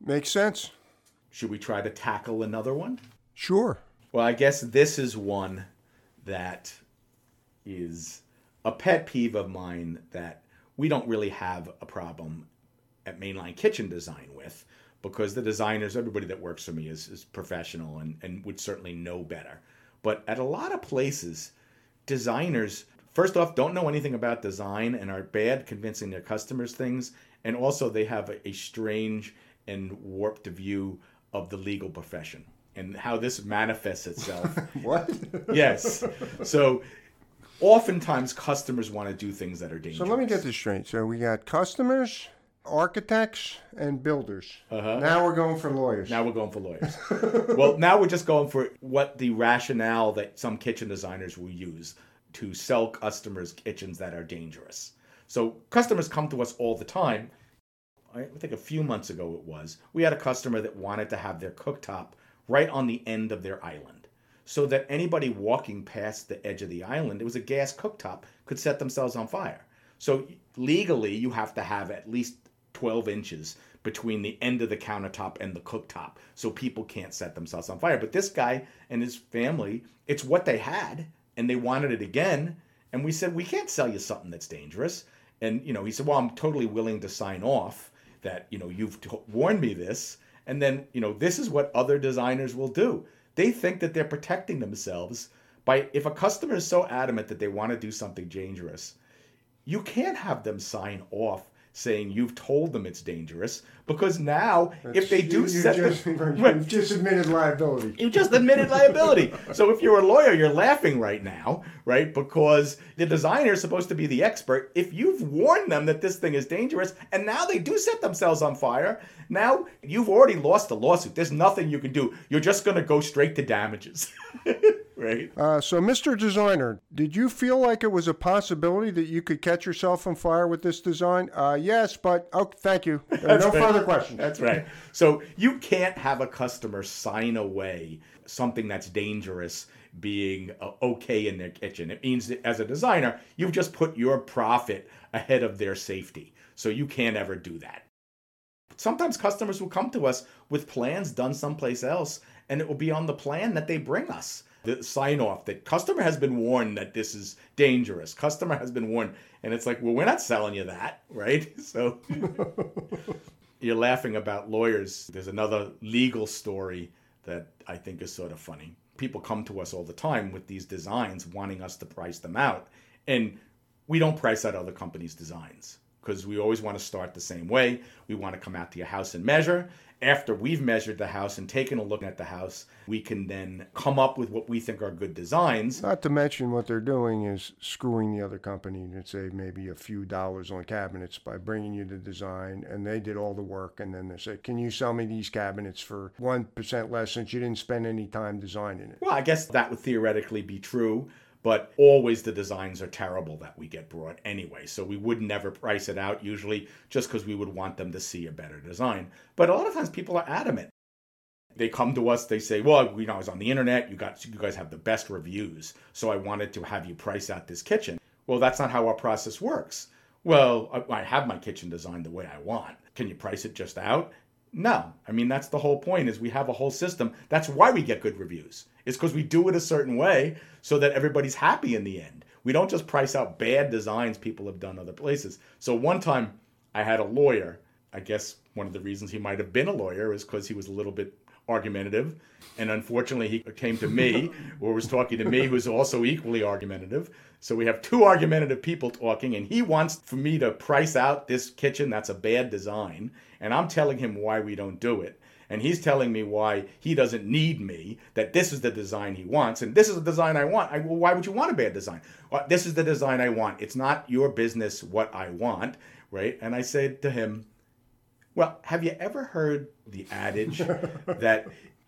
[0.00, 0.70] Makes sense.
[1.30, 3.00] Should we try to tackle another one?
[3.34, 3.78] Sure.
[4.12, 5.64] Well, I guess this is one
[6.24, 6.72] that
[7.64, 8.22] is
[8.64, 10.42] a pet peeve of mine that
[10.76, 12.46] we don't really have a problem
[13.06, 14.64] at Main Line Kitchen Design with
[15.02, 18.92] because the designers, everybody that works for me is, is professional and, and would certainly
[18.92, 19.60] know better.
[20.02, 21.52] But at a lot of places,
[22.06, 22.86] designers,
[23.16, 27.12] first off, don't know anything about design and are bad convincing their customers things.
[27.44, 29.34] And also, they have a, a strange
[29.66, 31.00] and warped view
[31.32, 32.44] of the legal profession
[32.76, 34.54] and how this manifests itself.
[34.82, 35.10] What?
[35.52, 36.04] yes.
[36.44, 36.82] So
[37.60, 40.86] oftentimes customers want to do things that are dangerous so let me get this straight.
[40.86, 42.28] So we got customers,
[42.66, 44.52] architects, and builders.
[44.70, 44.98] Uh-huh.
[44.98, 46.10] Now we're going for lawyers.
[46.10, 46.94] Now we're going for lawyers.
[47.56, 51.94] well, now we're just going for what the rationale that some kitchen designers will use
[52.34, 54.92] to sell customers kitchens that are dangerous.
[55.26, 57.30] So customers come to us all the time.
[58.14, 59.78] I think a few months ago it was.
[59.92, 62.12] We had a customer that wanted to have their cooktop
[62.48, 64.08] right on the end of their island.
[64.44, 68.22] So that anybody walking past the edge of the island, it was a gas cooktop,
[68.44, 69.66] could set themselves on fire.
[69.98, 72.36] So legally, you have to have at least
[72.74, 77.34] 12 inches between the end of the countertop and the cooktop so people can't set
[77.34, 77.98] themselves on fire.
[77.98, 82.56] But this guy and his family, it's what they had and they wanted it again.
[82.92, 85.04] And we said, we can't sell you something that's dangerous.
[85.40, 87.90] And, you know, he said, well, I'm totally willing to sign off
[88.22, 90.18] that, you know, you've t- warned me this.
[90.46, 93.04] And then, you know, this is what other designers will do.
[93.34, 95.28] They think that they're protecting themselves
[95.64, 98.94] by, if a customer is so adamant that they want to do something dangerous,
[99.64, 105.08] you can't have them sign off saying you've told them it's dangerous because now if
[105.08, 107.94] they do you, you set just, the, you just admitted liability.
[107.98, 109.32] you just admitted liability.
[109.52, 112.12] so if you're a lawyer, you're laughing right now, right?
[112.12, 114.72] Because the designer is supposed to be the expert.
[114.74, 118.42] If you've warned them that this thing is dangerous and now they do set themselves
[118.42, 121.14] on fire, now you've already lost the lawsuit.
[121.14, 122.14] There's nothing you can do.
[122.28, 124.12] You're just going to go straight to damages.
[124.96, 125.30] right?
[125.36, 126.18] Uh, so, Mr.
[126.18, 130.14] Designer, did you feel like it was a possibility that you could catch yourself on
[130.14, 131.30] fire with this design?
[131.34, 133.02] Uh, yes, but oh, thank you.
[133.10, 133.52] No right.
[133.78, 134.18] Further questions.
[134.18, 134.66] That's right.
[134.92, 139.66] So you can't have a customer sign away something that's dangerous
[140.00, 141.90] being uh, okay in their kitchen.
[141.90, 146.34] It means that as a designer, you've just put your profit ahead of their safety.
[146.54, 147.86] So you can't ever do that.
[148.76, 152.90] Sometimes customers will come to us with plans done someplace else, and it will be
[152.90, 154.44] on the plan that they bring us.
[154.64, 158.12] The sign off that customer has been warned that this is dangerous.
[158.12, 161.58] Customer has been warned, and it's like, well, we're not selling you that, right?
[161.60, 162.00] So
[163.60, 165.06] you're laughing about lawyers.
[165.08, 166.92] There's another legal story
[167.24, 168.76] that I think is sort of funny.
[168.96, 172.36] People come to us all the time with these designs wanting us to price them
[172.36, 172.68] out.
[173.06, 173.38] And
[173.86, 177.48] we don't price out other companies' designs because we always want to start the same
[177.48, 177.80] way.
[178.08, 179.68] We want to come out to your house and measure.
[180.02, 183.66] After we've measured the house and taken a look at the house, we can then
[183.72, 185.82] come up with what we think are good designs.
[185.82, 189.74] Not to mention what they're doing is screwing the other company to save maybe a
[189.74, 193.80] few dollars on cabinets by bringing you the design, and they did all the work,
[193.80, 197.32] and then they say, "Can you sell me these cabinets for one percent less since
[197.32, 201.08] you didn't spend any time designing it?" Well, I guess that would theoretically be true,
[201.46, 204.66] but always the designs are terrible that we get brought anyway.
[204.66, 208.00] So we would never price it out usually just because we would want them to
[208.00, 209.12] see a better design.
[209.36, 210.70] But a lot of times people are adamant.
[211.54, 213.94] They come to us, they say, Well, you know, I was on the internet, you
[213.94, 217.46] got you guys have the best reviews, so I wanted to have you price out
[217.46, 218.00] this kitchen.
[218.26, 219.86] Well, that's not how our process works.
[220.24, 222.74] Well, I have my kitchen designed the way I want.
[222.96, 224.12] Can you price it just out?
[224.52, 224.92] No.
[225.06, 227.12] I mean, that's the whole point is we have a whole system.
[227.28, 228.64] That's why we get good reviews.
[228.86, 232.24] It's because we do it a certain way so that everybody's happy in the end.
[232.44, 235.40] We don't just price out bad designs people have done other places.
[235.58, 236.38] So one time
[236.74, 237.58] I had a lawyer.
[237.92, 240.54] I guess one of the reasons he might have been a lawyer is because he
[240.54, 241.12] was a little bit
[241.48, 242.16] argumentative.
[242.58, 247.10] And unfortunately, he came to me or was talking to me, who's also equally argumentative.
[247.40, 251.28] So we have two argumentative people talking, and he wants for me to price out
[251.28, 253.10] this kitchen that's a bad design.
[253.40, 255.20] And I'm telling him why we don't do it.
[255.48, 259.24] And he's telling me why he doesn't need me, that this is the design he
[259.24, 260.72] wants, and this is the design I want.
[260.72, 262.00] I, well, why would you want a bad design?
[262.30, 263.60] Well, this is the design I want.
[263.60, 265.76] It's not your business what I want,
[266.10, 266.38] right?
[266.40, 267.46] And I said to him,
[268.34, 270.58] well, have you ever heard the adage
[271.06, 271.46] that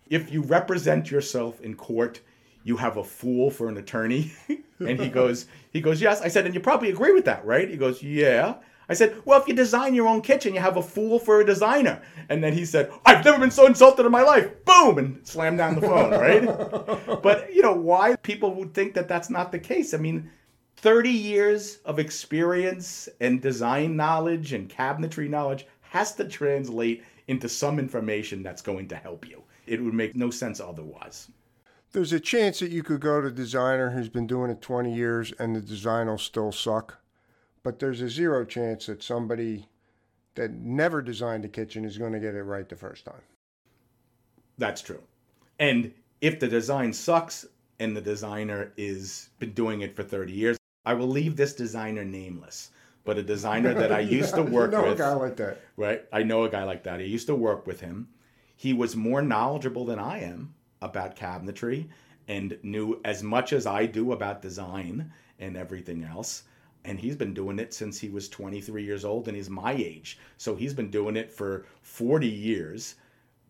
[0.09, 2.21] if you represent yourself in court,
[2.63, 4.31] you have a fool for an attorney?
[4.79, 6.21] and he goes, he goes, yes.
[6.21, 7.69] I said, and you probably agree with that, right?
[7.69, 8.55] He goes, yeah.
[8.89, 11.45] I said, well, if you design your own kitchen, you have a fool for a
[11.45, 12.01] designer.
[12.27, 14.65] And then he said, I've never been so insulted in my life.
[14.65, 17.21] Boom, and slammed down the phone, right?
[17.23, 19.93] but you know why people would think that that's not the case?
[19.93, 20.31] I mean,
[20.77, 27.77] 30 years of experience and design knowledge and cabinetry knowledge has to translate into some
[27.77, 29.43] information that's going to help you.
[29.67, 31.29] It would make no sense otherwise.
[31.91, 34.93] There's a chance that you could go to a designer who's been doing it 20
[34.93, 36.99] years and the design will still suck.
[37.63, 39.67] But there's a zero chance that somebody
[40.35, 43.21] that never designed a kitchen is going to get it right the first time.
[44.57, 45.01] That's true.
[45.59, 47.45] And if the design sucks
[47.79, 52.05] and the designer is been doing it for 30 years, I will leave this designer
[52.05, 52.71] nameless.
[53.05, 55.61] But a designer that I used to work you know with, a guy like that.
[55.77, 56.03] right?
[56.11, 56.99] I know a guy like that.
[56.99, 58.09] I used to work with him.
[58.55, 61.87] He was more knowledgeable than I am about cabinetry
[62.27, 66.43] and knew as much as I do about design and everything else.
[66.89, 70.17] And he's been doing it since he was 23 years old and he's my age.
[70.37, 72.95] So he's been doing it for 40 years.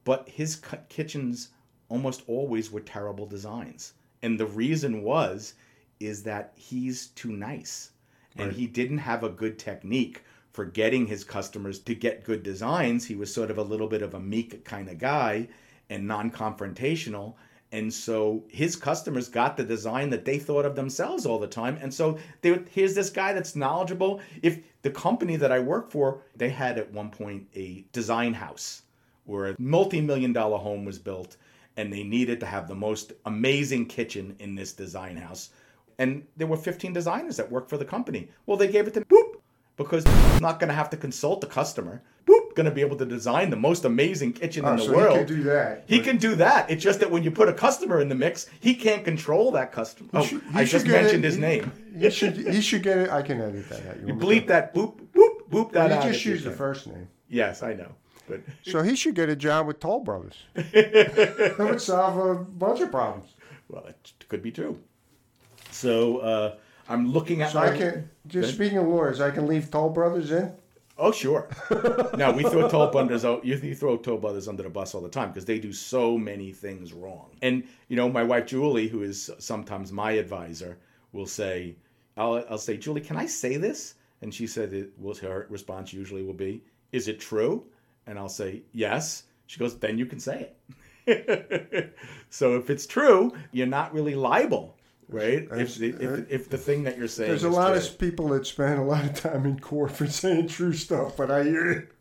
[0.04, 1.50] But his kitchens
[1.88, 3.94] almost always were terrible designs.
[4.24, 5.54] And the reason was
[6.02, 7.92] is that he's too nice
[8.36, 13.06] and he didn't have a good technique for getting his customers to get good designs.
[13.06, 15.48] He was sort of a little bit of a meek kind of guy
[15.90, 17.36] and non-confrontational.
[17.72, 21.78] And so his customers got the design that they thought of themselves all the time.
[21.82, 24.22] And so they, here's this guy that's knowledgeable.
[24.42, 28.82] If the company that I work for, they had at one point a design house
[29.26, 31.38] where a multi-million dollar home was built
[31.78, 35.52] and they needed to have the most amazing kitchen in this design house.
[36.00, 38.30] And there were 15 designers that worked for the company.
[38.48, 39.36] Well, they gave it to boop
[39.78, 42.02] because I'm not going to have to consult the customer.
[42.60, 45.18] Going to be able to design the most amazing kitchen Oh, in the so world.
[45.18, 45.84] he can do that.
[45.88, 46.70] He can do that.
[46.70, 49.72] It's just that when you put a customer in the mix, he can't control that
[49.72, 50.10] customer.
[50.14, 51.72] Oh, should- I just mentioned it- his he- name.
[51.98, 52.36] He should.
[52.36, 53.10] He should get it.
[53.12, 54.00] I can edit that out.
[54.02, 54.76] You want bleep that.
[54.76, 56.04] Boop boop boop that out.
[56.04, 57.08] You just you use the first name.
[57.30, 57.94] Yes, I know.
[58.28, 60.36] But So he should get a job with Toll Brothers.
[60.56, 63.30] that would solve a bunch of problems.
[63.70, 64.78] well, it could be true.
[65.72, 66.56] So uh,
[66.90, 67.72] I'm looking at So my.
[67.72, 70.52] I can just speaking of lawyers, I can leave Toll Brothers in.
[71.00, 71.48] Oh sure.
[72.18, 73.46] no, we throw toll brothers out.
[73.46, 76.18] You you throw toll brothers under the bus all the time because they do so
[76.18, 77.38] many things wrong.
[77.42, 80.78] And you know, my wife Julie, who is sometimes my advisor,
[81.14, 81.78] will say,
[82.18, 85.94] "I'll I'll say, Julie, can I say this?" And she said, "It will." Her response
[85.94, 87.66] usually will be, "Is it true?"
[88.06, 90.56] And I'll say, "Yes." She goes, "Then you can say it."
[92.30, 94.76] so if it's true, you're not really liable,
[95.10, 95.48] right?
[95.52, 97.78] If, if, if the thing that you're saying There's a lot true.
[97.78, 101.30] of people that spend a lot of time in court for saying true stuff, but
[101.32, 101.88] I hear you.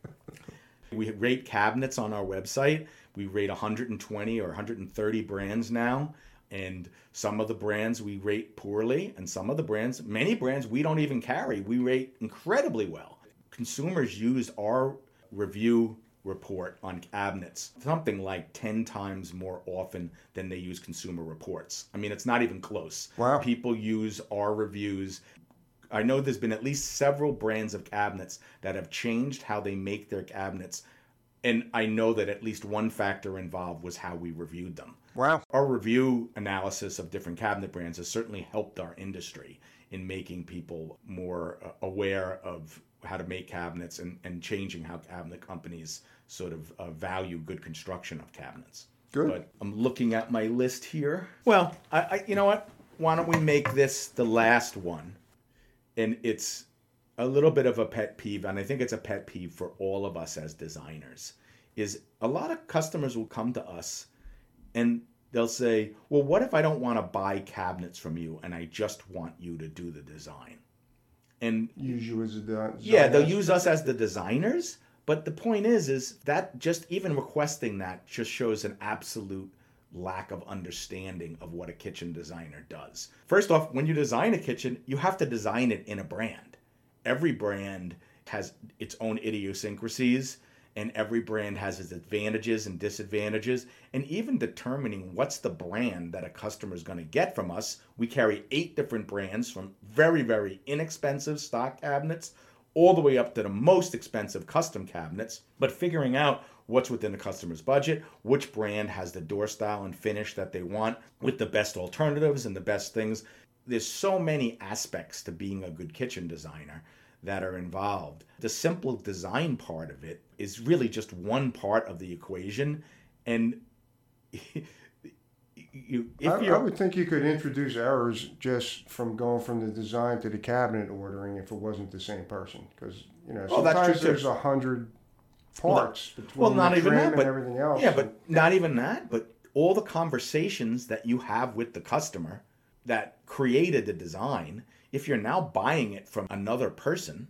[0.91, 2.87] We rate cabinets on our website.
[3.15, 6.15] We rate 120 or 130 brands now.
[6.49, 10.65] And some of the brands we rate poorly, and some of the brands, many brands
[10.65, 13.19] we don't even carry, we rate incredibly well.
[13.51, 14.97] Consumers use our
[15.31, 15.95] review
[16.25, 21.85] report on cabinets something like 10 times more often than they use consumer reports.
[21.93, 23.09] I mean, it's not even close.
[23.17, 23.37] Wow.
[23.39, 25.21] People use our reviews
[25.91, 29.75] I know there's been at least several brands of cabinets that have changed how they
[29.75, 30.83] make their cabinets.
[31.43, 34.95] And I know that at least one factor involved was how we reviewed them.
[35.15, 35.41] Wow.
[35.51, 39.59] Our review analysis of different cabinet brands has certainly helped our industry
[39.91, 44.97] in making people more uh, aware of how to make cabinets and, and changing how
[44.97, 48.87] cabinet companies sort of uh, value good construction of cabinets.
[49.11, 49.29] Good.
[49.29, 51.27] But I'm looking at my list here.
[51.45, 52.69] Well, I, I you know what?
[52.97, 55.15] Why don't we make this the last one?
[55.99, 56.65] and it's
[57.17, 59.73] a little bit of a pet peeve and i think it's a pet peeve for
[59.77, 61.33] all of us as designers
[61.75, 64.07] is a lot of customers will come to us
[64.75, 68.55] and they'll say well what if i don't want to buy cabinets from you and
[68.55, 70.57] i just want you to do the design
[71.41, 75.31] and Use you as a de- yeah they'll use us as the designers but the
[75.31, 79.51] point is is that just even requesting that just shows an absolute
[79.91, 83.09] lack of understanding of what a kitchen designer does.
[83.25, 86.57] First off when you design a kitchen you have to design it in a brand.
[87.05, 87.95] Every brand
[88.27, 90.37] has its own idiosyncrasies
[90.75, 93.65] and every brand has its advantages and disadvantages.
[93.93, 97.77] And even determining what's the brand that a customer is going to get from us
[97.97, 102.33] we carry eight different brands from very very inexpensive stock cabinets
[102.73, 105.41] all the way up to the most expensive custom cabinets.
[105.59, 109.95] But figuring out what's within the customer's budget which brand has the door style and
[109.95, 113.23] finish that they want with the best alternatives and the best things.
[113.65, 116.83] There's so many aspects to being a good kitchen designer
[117.23, 118.23] that are involved.
[118.39, 122.83] The simple design part of it is really just one part of the equation,
[123.25, 123.59] and
[125.73, 129.71] you if I, I would think you could introduce errors just from going from the
[129.71, 133.61] design to the cabinet ordering if it wasn't the same person, because you know Well,
[133.63, 134.89] that's sometimes there's a hundred
[135.59, 137.81] parts between well, not the even that, and but everything else.
[137.81, 142.43] yeah, but not even that, but all the conversations that you have with the customer
[142.85, 144.63] that created the design.
[144.91, 147.27] If you're now buying it from another person,